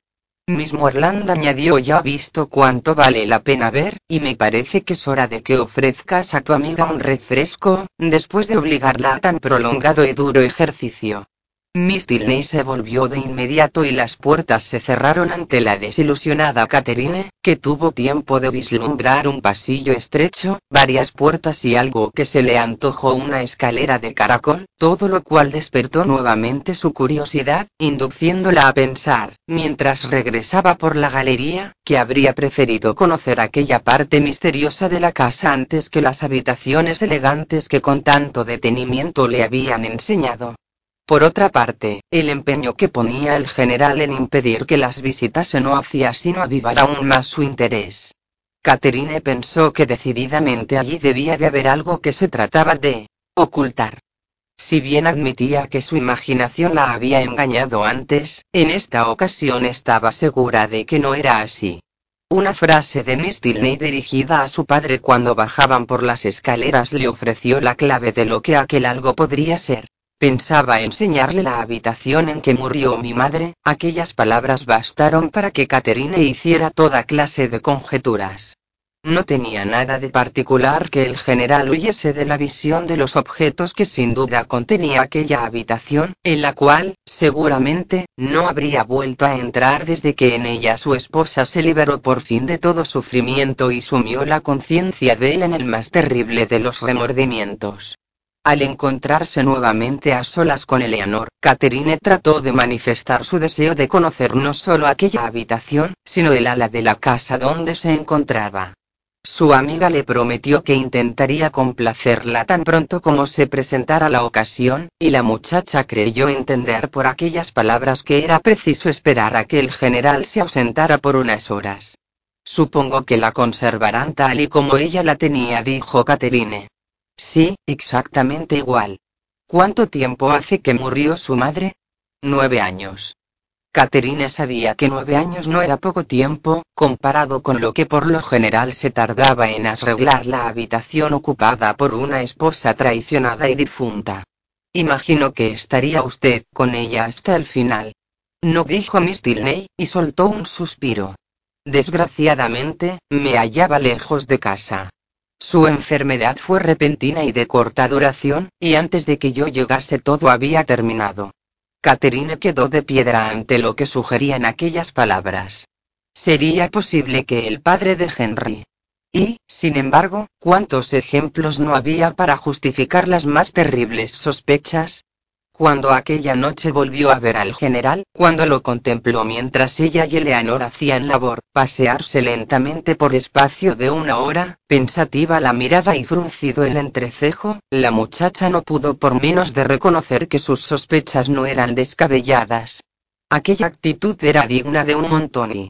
Miss 0.52 0.74
Moreland 0.74 1.30
añadió 1.30 1.78
ya 1.78 2.02
visto 2.02 2.48
cuánto 2.48 2.94
vale 2.94 3.26
la 3.26 3.42
pena 3.42 3.70
ver, 3.70 3.98
y 4.06 4.20
me 4.20 4.36
parece 4.36 4.82
que 4.82 4.92
es 4.92 5.08
hora 5.08 5.26
de 5.26 5.42
que 5.42 5.58
ofrezcas 5.58 6.34
a 6.34 6.42
tu 6.42 6.52
amiga 6.52 6.84
un 6.84 7.00
refresco, 7.00 7.86
después 7.96 8.48
de 8.48 8.58
obligarla 8.58 9.14
a 9.14 9.20
tan 9.20 9.38
prolongado 9.38 10.04
y 10.04 10.12
duro 10.12 10.40
ejercicio. 10.40 11.26
Miss 11.74 12.04
Tilney 12.04 12.42
se 12.42 12.62
volvió 12.62 13.08
de 13.08 13.18
inmediato 13.18 13.82
y 13.86 13.92
las 13.92 14.16
puertas 14.16 14.62
se 14.62 14.78
cerraron 14.78 15.32
ante 15.32 15.62
la 15.62 15.78
desilusionada 15.78 16.66
Catherine, 16.66 17.30
que 17.42 17.56
tuvo 17.56 17.92
tiempo 17.92 18.40
de 18.40 18.50
vislumbrar 18.50 19.26
un 19.26 19.40
pasillo 19.40 19.94
estrecho, 19.94 20.58
varias 20.68 21.12
puertas 21.12 21.64
y 21.64 21.76
algo 21.76 22.10
que 22.10 22.26
se 22.26 22.42
le 22.42 22.58
antojó 22.58 23.14
una 23.14 23.40
escalera 23.40 23.98
de 23.98 24.12
caracol, 24.12 24.66
todo 24.76 25.08
lo 25.08 25.22
cual 25.22 25.50
despertó 25.50 26.04
nuevamente 26.04 26.74
su 26.74 26.92
curiosidad, 26.92 27.68
induciéndola 27.78 28.68
a 28.68 28.74
pensar, 28.74 29.36
mientras 29.46 30.10
regresaba 30.10 30.76
por 30.76 30.94
la 30.94 31.08
galería, 31.08 31.72
que 31.86 31.96
habría 31.96 32.34
preferido 32.34 32.94
conocer 32.94 33.40
aquella 33.40 33.78
parte 33.78 34.20
misteriosa 34.20 34.90
de 34.90 35.00
la 35.00 35.12
casa 35.12 35.54
antes 35.54 35.88
que 35.88 36.02
las 36.02 36.22
habitaciones 36.22 37.00
elegantes 37.00 37.70
que 37.70 37.80
con 37.80 38.02
tanto 38.02 38.44
detenimiento 38.44 39.26
le 39.26 39.42
habían 39.42 39.86
enseñado. 39.86 40.54
Por 41.12 41.24
otra 41.24 41.50
parte, 41.50 42.00
el 42.10 42.30
empeño 42.30 42.72
que 42.72 42.88
ponía 42.88 43.36
el 43.36 43.46
general 43.46 44.00
en 44.00 44.12
impedir 44.12 44.64
que 44.64 44.78
las 44.78 45.02
visitase 45.02 45.60
no 45.60 45.76
hacía 45.76 46.14
sino 46.14 46.40
avivar 46.40 46.78
aún 46.78 47.06
más 47.06 47.26
su 47.26 47.42
interés. 47.42 48.14
Catherine 48.62 49.20
pensó 49.20 49.74
que 49.74 49.84
decididamente 49.84 50.78
allí 50.78 50.96
debía 50.96 51.36
de 51.36 51.44
haber 51.44 51.68
algo 51.68 52.00
que 52.00 52.14
se 52.14 52.28
trataba 52.28 52.76
de 52.76 53.08
ocultar. 53.34 53.98
Si 54.56 54.80
bien 54.80 55.06
admitía 55.06 55.66
que 55.66 55.82
su 55.82 55.98
imaginación 55.98 56.76
la 56.76 56.94
había 56.94 57.20
engañado 57.20 57.84
antes, 57.84 58.46
en 58.50 58.70
esta 58.70 59.10
ocasión 59.10 59.66
estaba 59.66 60.12
segura 60.12 60.66
de 60.66 60.86
que 60.86 60.98
no 60.98 61.14
era 61.14 61.42
así. 61.42 61.82
Una 62.30 62.54
frase 62.54 63.02
de 63.02 63.18
Miss 63.18 63.38
Tilney 63.38 63.76
dirigida 63.76 64.40
a 64.40 64.48
su 64.48 64.64
padre 64.64 65.00
cuando 65.02 65.34
bajaban 65.34 65.84
por 65.84 66.02
las 66.04 66.24
escaleras 66.24 66.94
le 66.94 67.06
ofreció 67.06 67.60
la 67.60 67.74
clave 67.74 68.12
de 68.12 68.24
lo 68.24 68.40
que 68.40 68.56
aquel 68.56 68.86
algo 68.86 69.14
podría 69.14 69.58
ser. 69.58 69.84
Pensaba 70.22 70.82
enseñarle 70.82 71.42
la 71.42 71.60
habitación 71.60 72.28
en 72.28 72.42
que 72.42 72.54
murió 72.54 72.96
mi 72.96 73.12
madre, 73.12 73.54
aquellas 73.64 74.14
palabras 74.14 74.66
bastaron 74.66 75.30
para 75.30 75.50
que 75.50 75.66
Caterine 75.66 76.22
hiciera 76.22 76.70
toda 76.70 77.02
clase 77.02 77.48
de 77.48 77.58
conjeturas. 77.58 78.56
No 79.02 79.24
tenía 79.24 79.64
nada 79.64 79.98
de 79.98 80.10
particular 80.10 80.90
que 80.90 81.06
el 81.06 81.18
general 81.18 81.70
huyese 81.70 82.12
de 82.12 82.24
la 82.24 82.36
visión 82.36 82.86
de 82.86 82.98
los 82.98 83.16
objetos 83.16 83.74
que 83.74 83.84
sin 83.84 84.14
duda 84.14 84.44
contenía 84.44 85.02
aquella 85.02 85.44
habitación, 85.44 86.14
en 86.22 86.40
la 86.40 86.52
cual, 86.52 86.94
seguramente, 87.04 88.06
no 88.16 88.46
habría 88.46 88.84
vuelto 88.84 89.26
a 89.26 89.34
entrar 89.34 89.86
desde 89.86 90.14
que 90.14 90.36
en 90.36 90.46
ella 90.46 90.76
su 90.76 90.94
esposa 90.94 91.44
se 91.46 91.62
liberó 91.62 92.00
por 92.00 92.20
fin 92.20 92.46
de 92.46 92.58
todo 92.58 92.84
sufrimiento 92.84 93.72
y 93.72 93.80
sumió 93.80 94.24
la 94.24 94.40
conciencia 94.40 95.16
de 95.16 95.34
él 95.34 95.42
en 95.42 95.52
el 95.52 95.64
más 95.64 95.90
terrible 95.90 96.46
de 96.46 96.60
los 96.60 96.80
remordimientos. 96.80 97.96
Al 98.44 98.60
encontrarse 98.62 99.44
nuevamente 99.44 100.12
a 100.12 100.24
solas 100.24 100.66
con 100.66 100.82
Eleanor, 100.82 101.28
Catherine 101.40 101.96
trató 101.98 102.40
de 102.40 102.50
manifestar 102.50 103.24
su 103.24 103.38
deseo 103.38 103.76
de 103.76 103.86
conocer 103.86 104.34
no 104.34 104.52
solo 104.52 104.88
aquella 104.88 105.26
habitación, 105.26 105.94
sino 106.04 106.32
el 106.32 106.48
ala 106.48 106.68
de 106.68 106.82
la 106.82 106.96
casa 106.96 107.38
donde 107.38 107.76
se 107.76 107.92
encontraba. 107.92 108.74
Su 109.22 109.54
amiga 109.54 109.90
le 109.90 110.02
prometió 110.02 110.64
que 110.64 110.74
intentaría 110.74 111.50
complacerla 111.50 112.44
tan 112.44 112.64
pronto 112.64 113.00
como 113.00 113.28
se 113.28 113.46
presentara 113.46 114.08
la 114.08 114.24
ocasión, 114.24 114.88
y 114.98 115.10
la 115.10 115.22
muchacha 115.22 115.84
creyó 115.84 116.28
entender 116.28 116.90
por 116.90 117.06
aquellas 117.06 117.52
palabras 117.52 118.02
que 118.02 118.24
era 118.24 118.40
preciso 118.40 118.88
esperar 118.88 119.36
a 119.36 119.44
que 119.44 119.60
el 119.60 119.70
general 119.70 120.24
se 120.24 120.40
ausentara 120.40 120.98
por 120.98 121.14
unas 121.14 121.52
horas. 121.52 121.96
Supongo 122.44 123.04
que 123.04 123.18
la 123.18 123.30
conservarán 123.30 124.14
tal 124.14 124.40
y 124.40 124.48
como 124.48 124.78
ella 124.78 125.04
la 125.04 125.14
tenía, 125.14 125.62
dijo 125.62 126.04
Caterine. 126.04 126.66
Sí, 127.16 127.56
exactamente 127.66 128.56
igual. 128.56 128.98
¿Cuánto 129.46 129.86
tiempo 129.88 130.30
hace 130.30 130.60
que 130.60 130.74
murió 130.74 131.16
su 131.16 131.36
madre? 131.36 131.76
Nueve 132.22 132.60
años. 132.60 133.16
Catherine 133.72 134.28
sabía 134.28 134.74
que 134.74 134.88
nueve 134.88 135.16
años 135.16 135.48
no 135.48 135.62
era 135.62 135.78
poco 135.78 136.04
tiempo, 136.04 136.62
comparado 136.74 137.42
con 137.42 137.60
lo 137.60 137.72
que 137.72 137.86
por 137.86 138.06
lo 138.06 138.20
general 138.20 138.74
se 138.74 138.90
tardaba 138.90 139.50
en 139.50 139.66
arreglar 139.66 140.26
la 140.26 140.46
habitación 140.46 141.14
ocupada 141.14 141.74
por 141.74 141.94
una 141.94 142.20
esposa 142.20 142.74
traicionada 142.74 143.48
y 143.48 143.54
difunta. 143.54 144.24
Imagino 144.74 145.32
que 145.32 145.52
estaría 145.52 146.02
usted 146.02 146.44
con 146.52 146.74
ella 146.74 147.06
hasta 147.06 147.34
el 147.34 147.46
final. 147.46 147.94
No 148.42 148.64
dijo 148.64 149.00
Miss 149.00 149.22
Tilney, 149.22 149.68
y 149.76 149.86
soltó 149.86 150.28
un 150.28 150.44
suspiro. 150.44 151.14
Desgraciadamente, 151.64 152.98
me 153.10 153.38
hallaba 153.38 153.78
lejos 153.78 154.26
de 154.26 154.38
casa. 154.38 154.90
Su 155.44 155.66
enfermedad 155.66 156.36
fue 156.36 156.60
repentina 156.60 157.24
y 157.24 157.32
de 157.32 157.48
corta 157.48 157.88
duración, 157.88 158.48
y 158.60 158.76
antes 158.76 159.06
de 159.06 159.18
que 159.18 159.32
yo 159.32 159.48
llegase 159.48 159.98
todo 159.98 160.30
había 160.30 160.62
terminado. 160.62 161.32
Catherine 161.80 162.38
quedó 162.38 162.68
de 162.68 162.84
piedra 162.84 163.28
ante 163.28 163.58
lo 163.58 163.74
que 163.74 163.84
sugerían 163.84 164.44
aquellas 164.44 164.92
palabras. 164.92 165.66
¿Sería 166.14 166.70
posible 166.70 167.24
que 167.24 167.48
el 167.48 167.60
padre 167.60 167.96
de 167.96 168.08
Henry? 168.16 168.64
Y, 169.12 169.38
sin 169.48 169.76
embargo, 169.76 170.28
¿cuántos 170.38 170.92
ejemplos 170.92 171.58
no 171.58 171.74
había 171.74 172.12
para 172.12 172.36
justificar 172.36 173.08
las 173.08 173.26
más 173.26 173.52
terribles 173.52 174.12
sospechas? 174.12 175.02
Cuando 175.62 175.92
aquella 175.92 176.34
noche 176.34 176.72
volvió 176.72 177.12
a 177.12 177.20
ver 177.20 177.36
al 177.36 177.54
general, 177.54 178.02
cuando 178.12 178.46
lo 178.46 178.64
contempló 178.64 179.24
mientras 179.24 179.78
ella 179.78 180.06
y 180.06 180.16
Eleanor 180.16 180.64
hacían 180.64 181.06
labor, 181.06 181.38
pasearse 181.52 182.20
lentamente 182.20 182.96
por 182.96 183.14
espacio 183.14 183.76
de 183.76 183.88
una 183.88 184.18
hora, 184.18 184.58
pensativa 184.66 185.38
la 185.38 185.52
mirada 185.52 185.94
y 185.94 186.02
fruncido 186.02 186.64
el 186.64 186.76
entrecejo, 186.76 187.60
la 187.70 187.92
muchacha 187.92 188.50
no 188.50 188.62
pudo 188.62 188.96
por 188.96 189.22
menos 189.22 189.54
de 189.54 189.62
reconocer 189.62 190.26
que 190.26 190.40
sus 190.40 190.62
sospechas 190.62 191.28
no 191.28 191.46
eran 191.46 191.76
descabelladas. 191.76 192.82
Aquella 193.30 193.66
actitud 193.66 194.16
era 194.20 194.48
digna 194.48 194.84
de 194.84 194.96
un 194.96 195.08
montón 195.08 195.52
y, 195.54 195.68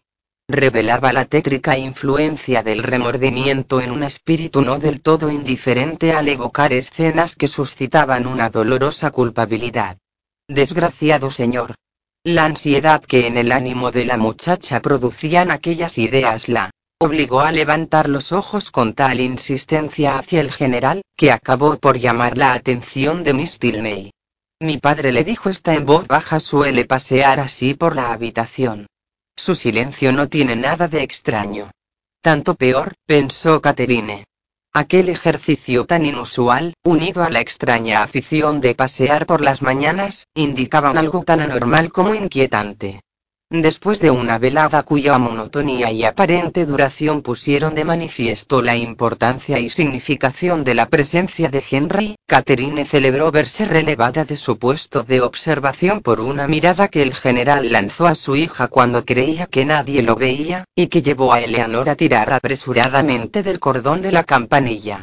revelaba 0.53 1.13
la 1.13 1.25
tétrica 1.25 1.77
influencia 1.79 2.63
del 2.63 2.83
remordimiento 2.83 3.81
en 3.81 3.91
un 3.91 4.03
espíritu 4.03 4.61
no 4.61 4.79
del 4.79 5.03
todo 5.03 5.31
indiferente 5.31 6.13
al 6.13 6.29
evocar 6.29 6.73
escenas 6.73 7.35
que 7.35 7.49
suscitaban 7.49 8.27
una 8.27 8.51
dolorosa 8.51 9.11
culpabilidad. 9.11 9.99
Desgraciado 10.49 11.31
señor. 11.31 11.75
La 12.25 12.45
ansiedad 12.45 13.03
que 13.03 13.27
en 13.27 13.37
el 13.37 13.51
ánimo 13.51 13.91
de 13.91 14.05
la 14.05 14.17
muchacha 14.17 14.81
producían 14.81 15.51
aquellas 15.51 15.99
ideas 15.99 16.49
la 16.49 16.71
obligó 17.01 17.41
a 17.41 17.51
levantar 17.51 18.09
los 18.09 18.31
ojos 18.31 18.71
con 18.71 18.95
tal 18.95 19.19
insistencia 19.19 20.19
hacia 20.19 20.41
el 20.41 20.53
general, 20.53 21.03
que 21.17 21.33
acabó 21.33 21.77
por 21.79 21.99
llamar 21.99 22.39
la 22.39 22.53
atención 22.53 23.25
de 23.25 23.33
Miss 23.33 23.59
Tilney. 23.59 24.13
Mi 24.61 24.79
padre 24.79 25.11
le 25.11 25.25
dijo 25.25 25.49
esta 25.49 25.75
en 25.75 25.85
voz 25.85 26.07
baja 26.07 26.39
suele 26.39 26.85
pasear 26.85 27.41
así 27.41 27.75
por 27.75 27.97
la 27.97 28.13
habitación. 28.13 28.87
Su 29.37 29.55
silencio 29.55 30.13
no 30.13 30.29
tiene 30.29 30.57
nada 30.57 30.89
de 30.89 31.03
extraño. 31.03 31.71
Tanto 32.21 32.55
peor, 32.55 32.95
pensó 33.07 33.61
Caterine. 33.61 34.25
Aquel 34.73 35.09
ejercicio 35.09 35.85
tan 35.85 36.07
inusual, 36.07 36.75
unido 36.83 37.23
a 37.23 37.31
la 37.31 37.41
extraña 37.41 38.03
afición 38.03 38.61
de 38.61 38.75
pasear 38.75 39.27
por 39.27 39.41
las 39.41 39.61
mañanas, 39.61 40.29
indicaban 40.35 40.97
algo 40.97 41.25
tan 41.25 41.41
anormal 41.41 41.93
como 41.93 42.15
inquietante. 42.15 43.03
Después 43.55 44.01
de 44.01 44.11
una 44.11 44.39
velada 44.39 44.83
cuya 44.83 45.19
monotonía 45.19 45.93
y 45.93 46.05
aparente 46.05 46.65
duración 46.65 47.21
pusieron 47.21 47.75
de 47.75 47.85
manifiesto 47.85 48.63
la 48.63 48.77
importancia 48.77 49.59
y 49.59 49.69
significación 49.69 50.65
de 50.65 50.75
la 50.75 50.87
presencia 50.87 51.51
de 51.51 51.63
Henry, 51.71 52.17
Catherine 52.27 52.87
celebró 52.87 53.31
verse 53.31 53.67
relevada 53.67 54.25
de 54.25 54.39
su 54.39 54.59
puesto 54.59 55.03
de 55.03 55.21
observación 55.21 56.01
por 56.01 56.21
una 56.21 56.49
mirada 56.49 56.89
que 56.89 57.03
el 57.03 57.13
general 57.13 57.71
lanzó 57.71 58.07
a 58.07 58.15
su 58.15 58.37
hija 58.37 58.69
cuando 58.69 59.05
creía 59.05 59.45
que 59.45 59.67
nadie 59.67 60.03
lo 60.03 60.17
veía, 60.17 60.65
y 60.75 60.87
que 60.87 61.03
llevó 61.03 61.35
a 61.35 61.43
Eleanor 61.43 61.91
a 61.91 61.95
tirar 61.95 62.33
apresuradamente 62.33 63.43
del 63.43 63.61
cordón 63.61 64.01
de 64.01 64.13
la 64.13 64.25
campanilla. 64.25 65.03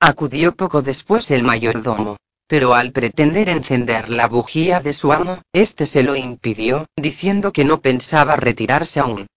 Acudió 0.00 0.56
poco 0.56 0.80
después 0.80 1.30
el 1.30 1.42
mayordomo 1.42 2.16
pero 2.50 2.74
al 2.74 2.90
pretender 2.90 3.48
encender 3.48 4.10
la 4.10 4.26
bujía 4.26 4.80
de 4.80 4.92
su 4.92 5.12
amo, 5.12 5.40
este 5.52 5.86
se 5.86 6.02
lo 6.02 6.16
impidió, 6.16 6.86
diciendo 6.96 7.52
que 7.52 7.64
no 7.64 7.80
pensaba 7.80 8.34
retirarse 8.34 8.98
aún. 8.98 9.28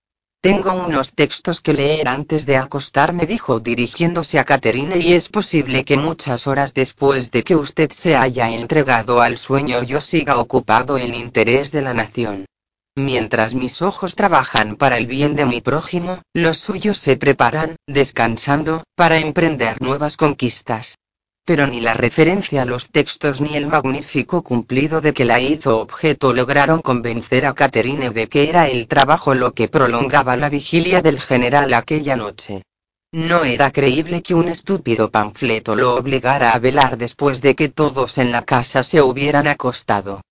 Tengo 0.41 0.73
unos 0.73 1.13
textos 1.13 1.61
que 1.61 1.73
leer 1.73 2.07
antes 2.07 2.47
de 2.47 2.57
acostarme, 2.57 3.27
dijo 3.27 3.59
dirigiéndose 3.59 4.39
a 4.39 4.45
Caterine, 4.45 4.97
y 4.97 5.13
es 5.13 5.29
posible 5.29 5.85
que 5.85 5.95
muchas 5.95 6.47
horas 6.47 6.73
después 6.73 7.29
de 7.29 7.43
que 7.43 7.55
usted 7.55 7.91
se 7.91 8.15
haya 8.15 8.49
entregado 8.49 9.21
al 9.21 9.37
sueño 9.37 9.83
yo 9.83 10.01
siga 10.01 10.39
ocupado 10.39 10.97
en 10.97 11.13
interés 11.13 11.71
de 11.71 11.83
la 11.83 11.93
nación. 11.93 12.47
Mientras 12.95 13.53
mis 13.53 13.83
ojos 13.83 14.15
trabajan 14.15 14.75
para 14.75 14.97
el 14.97 15.05
bien 15.05 15.35
de 15.35 15.45
mi 15.45 15.61
prójimo, 15.61 16.23
los 16.33 16.57
suyos 16.57 16.97
se 16.97 17.15
preparan, 17.15 17.75
descansando, 17.85 18.83
para 18.95 19.19
emprender 19.19 19.79
nuevas 19.83 20.17
conquistas 20.17 20.95
pero 21.45 21.67
ni 21.67 21.81
la 21.81 21.93
referencia 21.93 22.61
a 22.61 22.65
los 22.65 22.89
textos 22.89 23.41
ni 23.41 23.57
el 23.57 23.67
magnífico 23.67 24.43
cumplido 24.43 25.01
de 25.01 25.13
que 25.13 25.25
la 25.25 25.41
hizo 25.41 25.79
objeto 25.79 26.31
lograron 26.31 26.81
convencer 26.81 27.45
a 27.45 27.53
Catherine 27.53 28.11
de 28.11 28.27
que 28.27 28.47
era 28.47 28.69
el 28.69 28.87
trabajo 28.87 29.35
lo 29.35 29.53
que 29.53 29.67
prolongaba 29.67 30.37
la 30.37 30.49
vigilia 30.49 31.01
del 31.01 31.19
general 31.19 31.73
aquella 31.73 32.15
noche. 32.15 32.63
No 33.11 33.43
era 33.43 33.71
creíble 33.71 34.23
que 34.23 34.33
un 34.33 34.47
estúpido 34.47 35.11
panfleto 35.11 35.75
lo 35.75 35.95
obligara 35.95 36.51
a 36.51 36.59
velar 36.59 36.97
después 36.97 37.41
de 37.41 37.55
que 37.55 37.69
todos 37.69 38.17
en 38.17 38.31
la 38.31 38.43
casa 38.43 38.81
se 38.81 39.01
hubieran 39.01 39.47
acostado. 39.47 40.21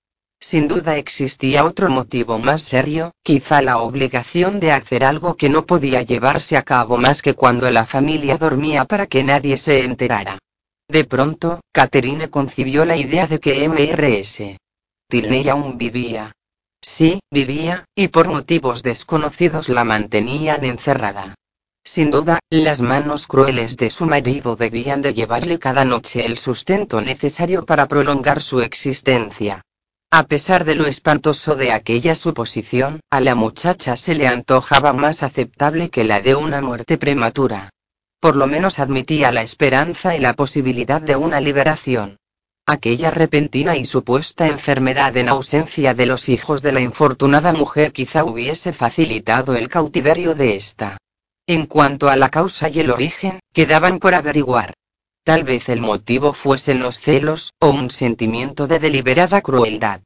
Sin 0.41 0.67
duda 0.67 0.97
existía 0.97 1.65
otro 1.65 1.89
motivo 1.91 2.39
más 2.39 2.63
serio, 2.63 3.13
quizá 3.23 3.63
la 3.63 3.79
obligación 3.79 4.59
de 4.59 4.73
hacer 4.73 5.05
algo 5.05 5.37
que 5.37 5.49
no 5.49 5.65
podía 5.67 6.03
llevarse 6.03 6.57
a 6.57 6.63
cabo 6.63 6.97
más 6.97 7.23
que 7.23 7.35
cuando 7.35 7.71
la 7.71 7.85
familia 7.85 8.39
dormía 8.39 8.85
para 8.87 9.07
que 9.07 9.23
nadie 9.23 9.57
se 9.57 9.85
enterara. 9.85 10.39
De 10.93 11.05
pronto, 11.05 11.63
Catherine 11.73 12.29
concibió 12.29 12.85
la 12.85 12.99
idea 12.99 13.27
de 13.27 13.41
que 13.41 13.67
Mrs. 13.67 14.59
Tilney 15.09 15.49
aún 15.49 15.79
vivía. 15.79 16.33
Sí, 16.83 17.21
vivía, 17.31 17.87
y 17.95 18.09
por 18.09 18.29
motivos 18.29 18.83
desconocidos 18.83 19.71
la 19.71 19.85
mantenían 19.85 20.67
encerrada. 20.67 21.35
Sin 21.83 22.11
duda, 22.11 22.41
las 22.51 22.83
manos 22.83 23.27
crueles 23.27 23.79
de 23.79 23.89
su 23.89 24.05
marido 24.05 24.55
debían 24.55 25.01
de 25.01 25.15
llevarle 25.15 25.59
cada 25.59 25.87
noche 25.87 26.27
el 26.27 26.37
sustento 26.37 27.01
necesario 27.01 27.65
para 27.65 27.89
prolongar 27.89 28.43
su 28.43 28.61
existencia. 28.61 29.63
A 30.11 30.25
pesar 30.25 30.67
de 30.67 30.75
lo 30.75 30.85
espantoso 30.85 31.57
de 31.57 31.73
aquella 31.73 32.15
suposición, 32.15 33.01
a 33.09 33.23
la 33.23 33.35
muchacha 33.35 33.97
se 33.97 34.15
le 34.15 34.27
antojaba 34.27 34.93
más 34.93 35.23
aceptable 35.23 35.89
que 35.89 36.05
la 36.05 36.21
de 36.21 36.35
una 36.35 36.61
muerte 36.61 36.99
prematura 36.99 37.71
por 38.23 38.37
lo 38.37 38.47
menos 38.47 38.79
admitía 38.79 39.33
la 39.33 39.43
esperanza 39.43 40.15
y 40.17 40.21
la 40.21 40.35
posibilidad 40.35 41.03
de 41.03 41.17
una 41.17 41.41
liberación. 41.41 42.19
Aquella 42.65 43.11
repentina 43.11 43.77
y 43.77 43.85
supuesta 43.85 44.47
enfermedad 44.47 45.17
en 45.17 45.29
ausencia 45.29 45.93
de 45.93 46.07
los 46.07 46.29
hijos 46.29 46.63
de 46.63 46.71
la 46.71 46.81
infortunada 46.81 47.53
mujer 47.53 47.93
quizá 47.93 48.23
hubiese 48.25 48.73
facilitado 48.73 49.57
el 49.57 49.69
cautiverio 49.69 50.37
de 50.37 50.55
ésta. 50.55 50.99
En 51.49 51.67
cuanto 51.67 52.09
a 52.11 52.15
la 52.15 52.29
causa 52.29 52.69
y 52.69 52.79
el 52.79 52.93
origen, 52.93 53.41
quedaban 53.53 53.99
por 53.99 54.15
averiguar. 54.15 54.75
Tal 55.25 55.43
vez 55.43 55.69
el 55.69 55.81
motivo 55.81 56.33
fuesen 56.33 56.79
los 56.79 57.01
celos, 57.01 57.53
o 57.59 57.71
un 57.71 57.91
sentimiento 57.91 58.69
de 58.69 58.79
deliberada 58.79 59.41
crueldad. 59.41 60.01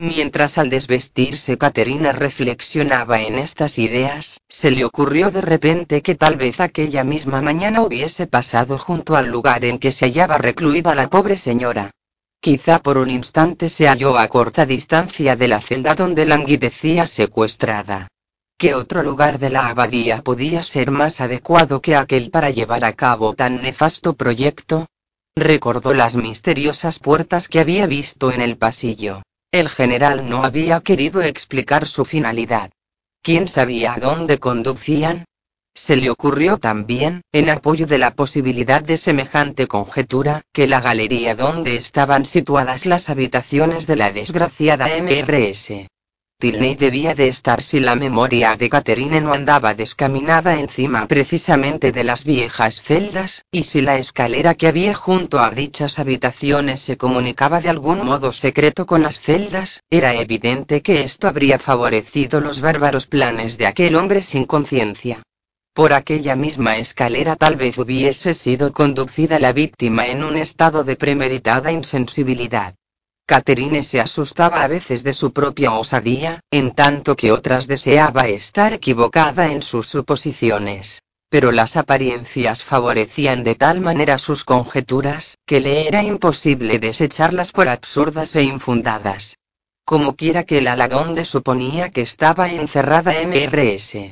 Mientras 0.00 0.58
al 0.58 0.70
desvestirse 0.70 1.58
Caterina 1.58 2.12
reflexionaba 2.12 3.20
en 3.20 3.36
estas 3.36 3.80
ideas, 3.80 4.40
se 4.48 4.70
le 4.70 4.84
ocurrió 4.84 5.32
de 5.32 5.40
repente 5.40 6.02
que 6.02 6.14
tal 6.14 6.36
vez 6.36 6.60
aquella 6.60 7.02
misma 7.02 7.42
mañana 7.42 7.82
hubiese 7.82 8.28
pasado 8.28 8.78
junto 8.78 9.16
al 9.16 9.28
lugar 9.28 9.64
en 9.64 9.80
que 9.80 9.90
se 9.90 10.06
hallaba 10.06 10.38
recluida 10.38 10.94
la 10.94 11.10
pobre 11.10 11.36
señora. 11.36 11.90
Quizá 12.40 12.78
por 12.78 12.96
un 12.96 13.10
instante 13.10 13.68
se 13.68 13.88
halló 13.88 14.16
a 14.16 14.28
corta 14.28 14.66
distancia 14.66 15.34
de 15.34 15.48
la 15.48 15.60
celda 15.60 15.96
donde 15.96 16.26
languidecía 16.26 17.08
secuestrada. 17.08 18.06
¿Qué 18.56 18.74
otro 18.74 19.02
lugar 19.02 19.40
de 19.40 19.50
la 19.50 19.66
abadía 19.66 20.22
podía 20.22 20.62
ser 20.62 20.92
más 20.92 21.20
adecuado 21.20 21.80
que 21.80 21.96
aquel 21.96 22.30
para 22.30 22.50
llevar 22.50 22.84
a 22.84 22.92
cabo 22.92 23.34
tan 23.34 23.62
nefasto 23.62 24.12
proyecto? 24.12 24.86
Recordó 25.34 25.92
las 25.92 26.14
misteriosas 26.14 27.00
puertas 27.00 27.48
que 27.48 27.58
había 27.58 27.88
visto 27.88 28.30
en 28.30 28.40
el 28.40 28.56
pasillo. 28.56 29.22
El 29.50 29.70
general 29.70 30.28
no 30.28 30.44
había 30.44 30.80
querido 30.80 31.22
explicar 31.22 31.86
su 31.86 32.04
finalidad. 32.04 32.70
¿Quién 33.22 33.48
sabía 33.48 33.94
a 33.94 33.98
dónde 33.98 34.38
conducían? 34.38 35.24
Se 35.74 35.96
le 35.96 36.10
ocurrió 36.10 36.58
también, 36.58 37.22
en 37.32 37.48
apoyo 37.48 37.86
de 37.86 37.98
la 37.98 38.10
posibilidad 38.10 38.82
de 38.82 38.96
semejante 38.96 39.66
conjetura, 39.66 40.42
que 40.52 40.66
la 40.66 40.80
galería 40.80 41.34
donde 41.34 41.76
estaban 41.76 42.24
situadas 42.24 42.84
las 42.84 43.08
habitaciones 43.08 43.86
de 43.86 43.96
la 43.96 44.12
desgraciada 44.12 44.88
MRS 45.00 45.88
Tilney 46.40 46.76
debía 46.76 47.16
de 47.16 47.26
estar 47.26 47.60
si 47.62 47.80
la 47.80 47.96
memoria 47.96 48.54
de 48.54 48.68
Catherine 48.68 49.20
no 49.20 49.32
andaba 49.32 49.74
descaminada 49.74 50.60
encima 50.60 51.08
precisamente 51.08 51.90
de 51.90 52.04
las 52.04 52.22
viejas 52.22 52.80
celdas, 52.80 53.44
y 53.50 53.64
si 53.64 53.80
la 53.80 53.98
escalera 53.98 54.54
que 54.54 54.68
había 54.68 54.94
junto 54.94 55.40
a 55.40 55.50
dichas 55.50 55.98
habitaciones 55.98 56.78
se 56.78 56.96
comunicaba 56.96 57.60
de 57.60 57.70
algún 57.70 58.06
modo 58.06 58.30
secreto 58.30 58.86
con 58.86 59.02
las 59.02 59.20
celdas, 59.20 59.82
era 59.90 60.14
evidente 60.14 60.80
que 60.80 61.02
esto 61.02 61.26
habría 61.26 61.58
favorecido 61.58 62.40
los 62.40 62.60
bárbaros 62.60 63.08
planes 63.08 63.58
de 63.58 63.66
aquel 63.66 63.96
hombre 63.96 64.22
sin 64.22 64.44
conciencia. 64.44 65.24
Por 65.74 65.92
aquella 65.92 66.36
misma 66.36 66.76
escalera 66.76 67.34
tal 67.34 67.56
vez 67.56 67.78
hubiese 67.78 68.32
sido 68.32 68.72
conducida 68.72 69.40
la 69.40 69.52
víctima 69.52 70.06
en 70.06 70.22
un 70.22 70.36
estado 70.36 70.84
de 70.84 70.94
premeditada 70.94 71.72
insensibilidad. 71.72 72.76
Catherine 73.28 73.82
se 73.82 74.00
asustaba 74.00 74.62
a 74.62 74.68
veces 74.68 75.04
de 75.04 75.12
su 75.12 75.34
propia 75.34 75.72
osadía, 75.72 76.40
en 76.50 76.70
tanto 76.70 77.14
que 77.14 77.30
otras 77.30 77.66
deseaba 77.66 78.26
estar 78.26 78.72
equivocada 78.72 79.52
en 79.52 79.60
sus 79.60 79.86
suposiciones. 79.86 81.02
Pero 81.28 81.52
las 81.52 81.76
apariencias 81.76 82.64
favorecían 82.64 83.44
de 83.44 83.54
tal 83.54 83.82
manera 83.82 84.16
sus 84.16 84.44
conjeturas, 84.44 85.36
que 85.44 85.60
le 85.60 85.86
era 85.86 86.02
imposible 86.02 86.78
desecharlas 86.78 87.52
por 87.52 87.68
absurdas 87.68 88.34
e 88.34 88.44
infundadas. 88.44 89.36
Como 89.84 90.16
quiera 90.16 90.44
que 90.44 90.56
el 90.56 90.66
ala 90.66 90.88
donde 90.88 91.26
suponía 91.26 91.90
que 91.90 92.00
estaba 92.00 92.48
encerrada 92.48 93.12
MRS. 93.26 94.10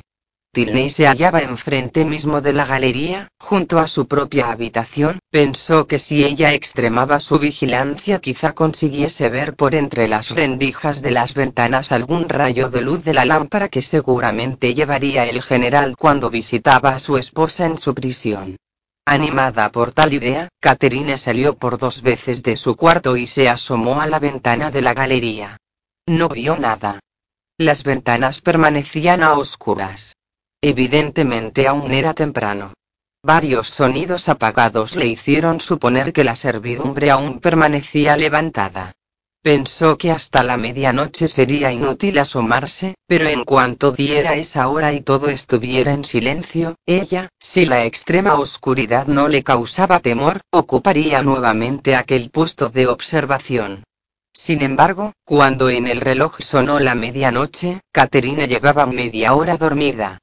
Tilney 0.51 0.89
se 0.89 1.05
hallaba 1.05 1.41
enfrente 1.41 2.03
mismo 2.03 2.41
de 2.41 2.51
la 2.51 2.65
galería, 2.65 3.27
junto 3.39 3.77
a 3.77 3.87
su 3.87 4.07
propia 4.07 4.49
habitación, 4.49 5.19
pensó 5.29 5.85
que 5.85 5.99
si 5.99 6.23
ella 6.23 6.53
extremaba 6.53 7.19
su 7.19 7.37
vigilancia 7.37 8.19
quizá 8.19 8.53
consiguiese 8.53 9.29
ver 9.29 9.55
por 9.55 9.75
entre 9.75 10.07
las 10.07 10.31
rendijas 10.31 11.01
de 11.01 11.11
las 11.11 11.35
ventanas 11.35 11.91
algún 11.91 12.27
rayo 12.27 12.69
de 12.69 12.81
luz 12.81 13.03
de 13.03 13.13
la 13.13 13.25
lámpara 13.25 13.69
que 13.69 13.81
seguramente 13.81 14.73
llevaría 14.73 15.25
el 15.25 15.43
general 15.43 15.95
cuando 15.95 16.29
visitaba 16.29 16.89
a 16.89 16.99
su 16.99 17.17
esposa 17.17 17.65
en 17.65 17.77
su 17.77 17.93
prisión. 17.93 18.57
Animada 19.05 19.71
por 19.71 19.93
tal 19.93 20.11
idea, 20.13 20.49
Catherine 20.59 21.15
salió 21.17 21.55
por 21.55 21.77
dos 21.77 22.01
veces 22.01 22.43
de 22.43 22.57
su 22.57 22.75
cuarto 22.75 23.15
y 23.15 23.25
se 23.25 23.47
asomó 23.47 24.01
a 24.01 24.07
la 24.07 24.19
ventana 24.19 24.69
de 24.69 24.81
la 24.81 24.93
galería. 24.93 25.55
No 26.07 26.27
vio 26.27 26.57
nada. 26.57 26.99
Las 27.57 27.83
ventanas 27.83 28.41
permanecían 28.41 29.23
a 29.23 29.33
oscuras. 29.33 30.16
Evidentemente 30.61 31.67
aún 31.67 31.91
era 31.91 32.13
temprano. 32.13 32.73
Varios 33.23 33.67
sonidos 33.69 34.29
apagados 34.29 34.95
le 34.95 35.07
hicieron 35.07 35.59
suponer 35.59 36.13
que 36.13 36.23
la 36.23 36.35
servidumbre 36.35 37.11
aún 37.11 37.39
permanecía 37.39 38.17
levantada. 38.17 38.93
Pensó 39.43 39.97
que 39.97 40.11
hasta 40.11 40.43
la 40.43 40.57
medianoche 40.57 41.27
sería 41.27 41.71
inútil 41.71 42.17
asomarse, 42.17 42.95
pero 43.07 43.27
en 43.27 43.45
cuanto 43.45 43.91
diera 43.91 44.35
esa 44.35 44.67
hora 44.67 44.93
y 44.93 45.01
todo 45.01 45.29
estuviera 45.29 45.93
en 45.93 46.03
silencio, 46.03 46.75
ella, 46.85 47.29
si 47.39 47.65
la 47.65 47.85
extrema 47.85 48.35
oscuridad 48.35 49.07
no 49.07 49.27
le 49.27 49.43
causaba 49.43 49.99
temor, 49.99 50.41
ocuparía 50.51 51.21
nuevamente 51.21 51.95
aquel 51.95 52.29
puesto 52.29 52.69
de 52.69 52.87
observación. 52.87 53.83
Sin 54.33 54.61
embargo, 54.61 55.13
cuando 55.23 55.69
en 55.69 55.87
el 55.87 56.01
reloj 56.01 56.41
sonó 56.41 56.79
la 56.79 56.93
medianoche, 56.93 57.81
Caterina 57.91 58.45
llevaba 58.45 58.85
media 58.85 59.33
hora 59.33 59.57
dormida. 59.57 60.19